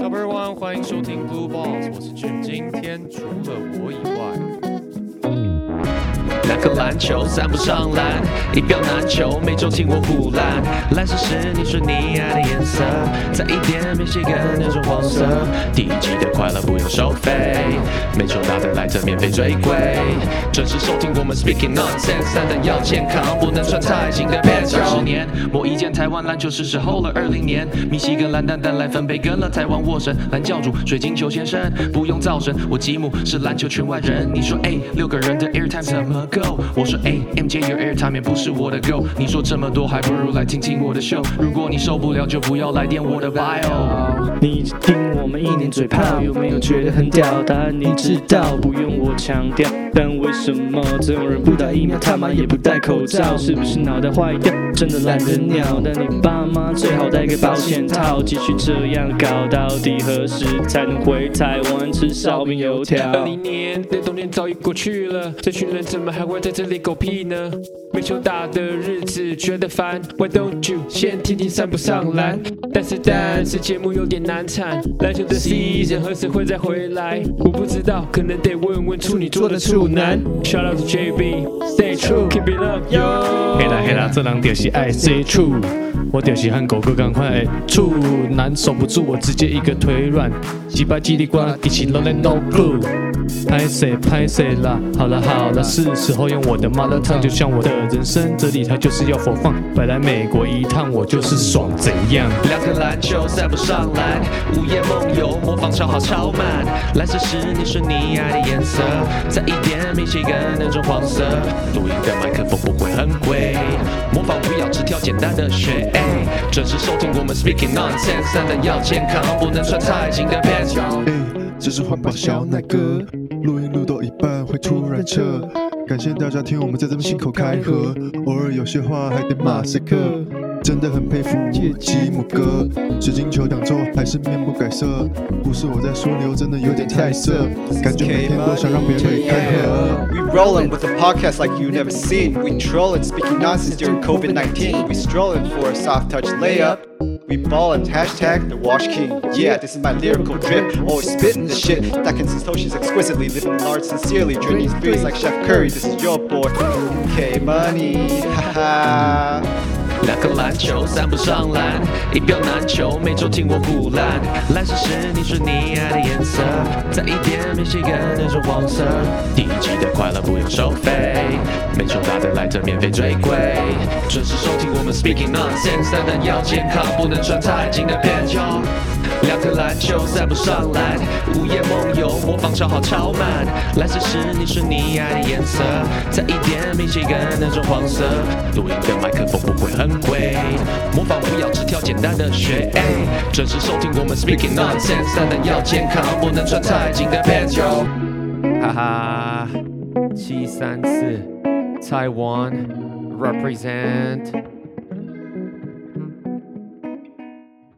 [0.00, 2.40] Number One，欢迎收听 Blue Balls，我是 Jim。
[2.40, 4.38] 今天除了我以外，
[6.52, 8.20] 两颗篮球三不上篮，
[8.54, 10.62] 一票难求，每周请我补篮。
[10.94, 12.84] 蓝色是你说你爱的颜色，
[13.32, 15.24] 再一点没写根那种黄色。
[15.74, 17.56] 第一季的快乐不用收费，
[18.18, 19.72] 每周打的来这免费追归。
[20.52, 24.76] 准时收听我们 Speaking Nonsense，但要健康，不能穿太紧的 pants。
[24.76, 27.10] 二十年，某一件台湾篮球是时候了。
[27.14, 31.58] 二零年，密西根蓝蛋蛋来分配，跟了台湾沃神蓝教主水晶球先生，
[31.94, 34.28] 不用造神，我吉姆是篮球圈外人。
[34.30, 36.41] 你说哎，六个人的 airtime 怎么够？
[36.74, 39.06] 我说有 airtime 也不是我的 go。
[39.18, 41.22] 你说这么多，还不如来听听我的 show。
[41.38, 44.30] 如果你受不了，就不要来电我的 bio。
[44.40, 47.42] 你听我们一年嘴炮，有没有觉得很屌？
[47.42, 49.68] 答案你知道，不用我强调。
[49.94, 53.36] 但为什么总有人不打疫苗，他妈也不戴口罩？
[53.36, 54.52] 是不是脑袋坏掉？
[54.74, 55.80] 真的懒得鸟。
[55.84, 58.22] 但你爸妈最好带个保险套。
[58.22, 63.12] 继续这样搞，到底何时才能回台湾吃烧饼油条？
[63.12, 67.50] 二零年那冬天早已过去了，这群人怎么还会在这里狗屁呢？
[67.92, 72.40] 没球打的日子觉得烦，Why don't you 先听听上不上篮？
[72.72, 77.22] 但是但是节目有点难产，篮球的 season 何时会再回来？
[77.38, 80.18] 我不知道，可能得问问处女座的处男。
[80.42, 83.58] Shout out to JB，Stay true，Keep it up，yo。
[83.58, 85.62] 嘿啦嘿啦，这人就是爱 say true，
[86.10, 87.92] 我就是和狗哥赶快处
[88.30, 90.32] 男守不住我，直接一个腿软，
[90.66, 93.11] 击败叽里呱啦，一起 no let no clue。
[93.48, 99.54] 拍谁拍谁啦，好了好了，是时候用我的 mother tongue，就像我的人生哲理，它就是要火放。
[99.74, 102.30] 白来美国一趟，我就是爽，怎样？
[102.48, 104.20] 两颗篮球塞不上篮，
[104.56, 106.64] 午夜梦游模仿超好超慢。
[106.94, 108.82] 蓝色是你说你爱的颜色，
[109.28, 111.22] 再一点明显跟那种黄色。
[111.74, 113.56] 录音的麦克风不会很贵，
[114.14, 115.90] 模仿不要只挑简单的选。
[116.50, 121.41] 准时收听我们 Speaking Nonsense，但要健康，不能穿太紧的 pants。
[121.58, 123.04] 这是环保小奶哥，
[123.44, 125.40] 录音录到一半会突然撤，
[125.86, 127.94] 感谢大家听我们在这边信口开河，
[128.26, 129.96] 偶尔有些话还得马赛克，
[130.62, 131.36] 真的很佩服
[131.78, 132.68] 吉姆哥，
[133.00, 135.08] 水晶球挡住还是面不改色，
[135.42, 137.46] 不是我在说牛，真的有点太色，
[137.82, 140.08] 感觉每天都想让别人开河。
[140.10, 142.34] We rolling with a podcast like you never seen.
[142.42, 144.88] We trolling, speaking nonsense during COVID 19.
[144.88, 146.91] We strolling for a soft touch layup.
[147.28, 149.22] We ballin', hashtag the Wash King.
[149.34, 150.76] Yeah, this is my lyrical drip.
[150.78, 153.28] Always spittin' the shit that can Satoshi's exquisitely.
[153.28, 155.70] Living large sincerely, drinking threes like Chef Curry.
[155.70, 156.52] This is your boy,
[157.14, 158.20] K Money.
[158.22, 159.71] Haha.
[160.02, 161.80] 两颗篮球三步上篮，
[162.12, 164.04] 一票难求，每周听我胡乱。
[164.54, 166.42] 蓝色是你说你爱的颜色，
[166.90, 168.84] 再一点明显跟那种黄色。
[169.34, 171.38] 第一季的快乐不用收费，
[171.78, 173.32] 每周打的来这免费追归。
[174.08, 178.12] 准时收听我们 Speaking Nonsense，但要健康，不能穿太紧的边。
[179.22, 180.98] 两颗篮球三不上篮，
[181.34, 183.46] 午夜梦游模仿超好超慢。
[183.76, 185.62] 蓝色是你说你爱的颜色，
[186.10, 188.04] 再一点明显跟那种黄色。
[188.54, 190.36] 录音的麦克风不会很贵，
[190.94, 192.70] 模仿不要只挑简单的学。
[193.32, 197.86] 准时收听我们 Speaking Nonsense，但要健康，不能穿太紧的 pants 哟。
[198.60, 199.48] 哈哈，
[200.14, 201.20] 七三四
[201.80, 202.66] ，Taiwan
[203.18, 204.51] represent。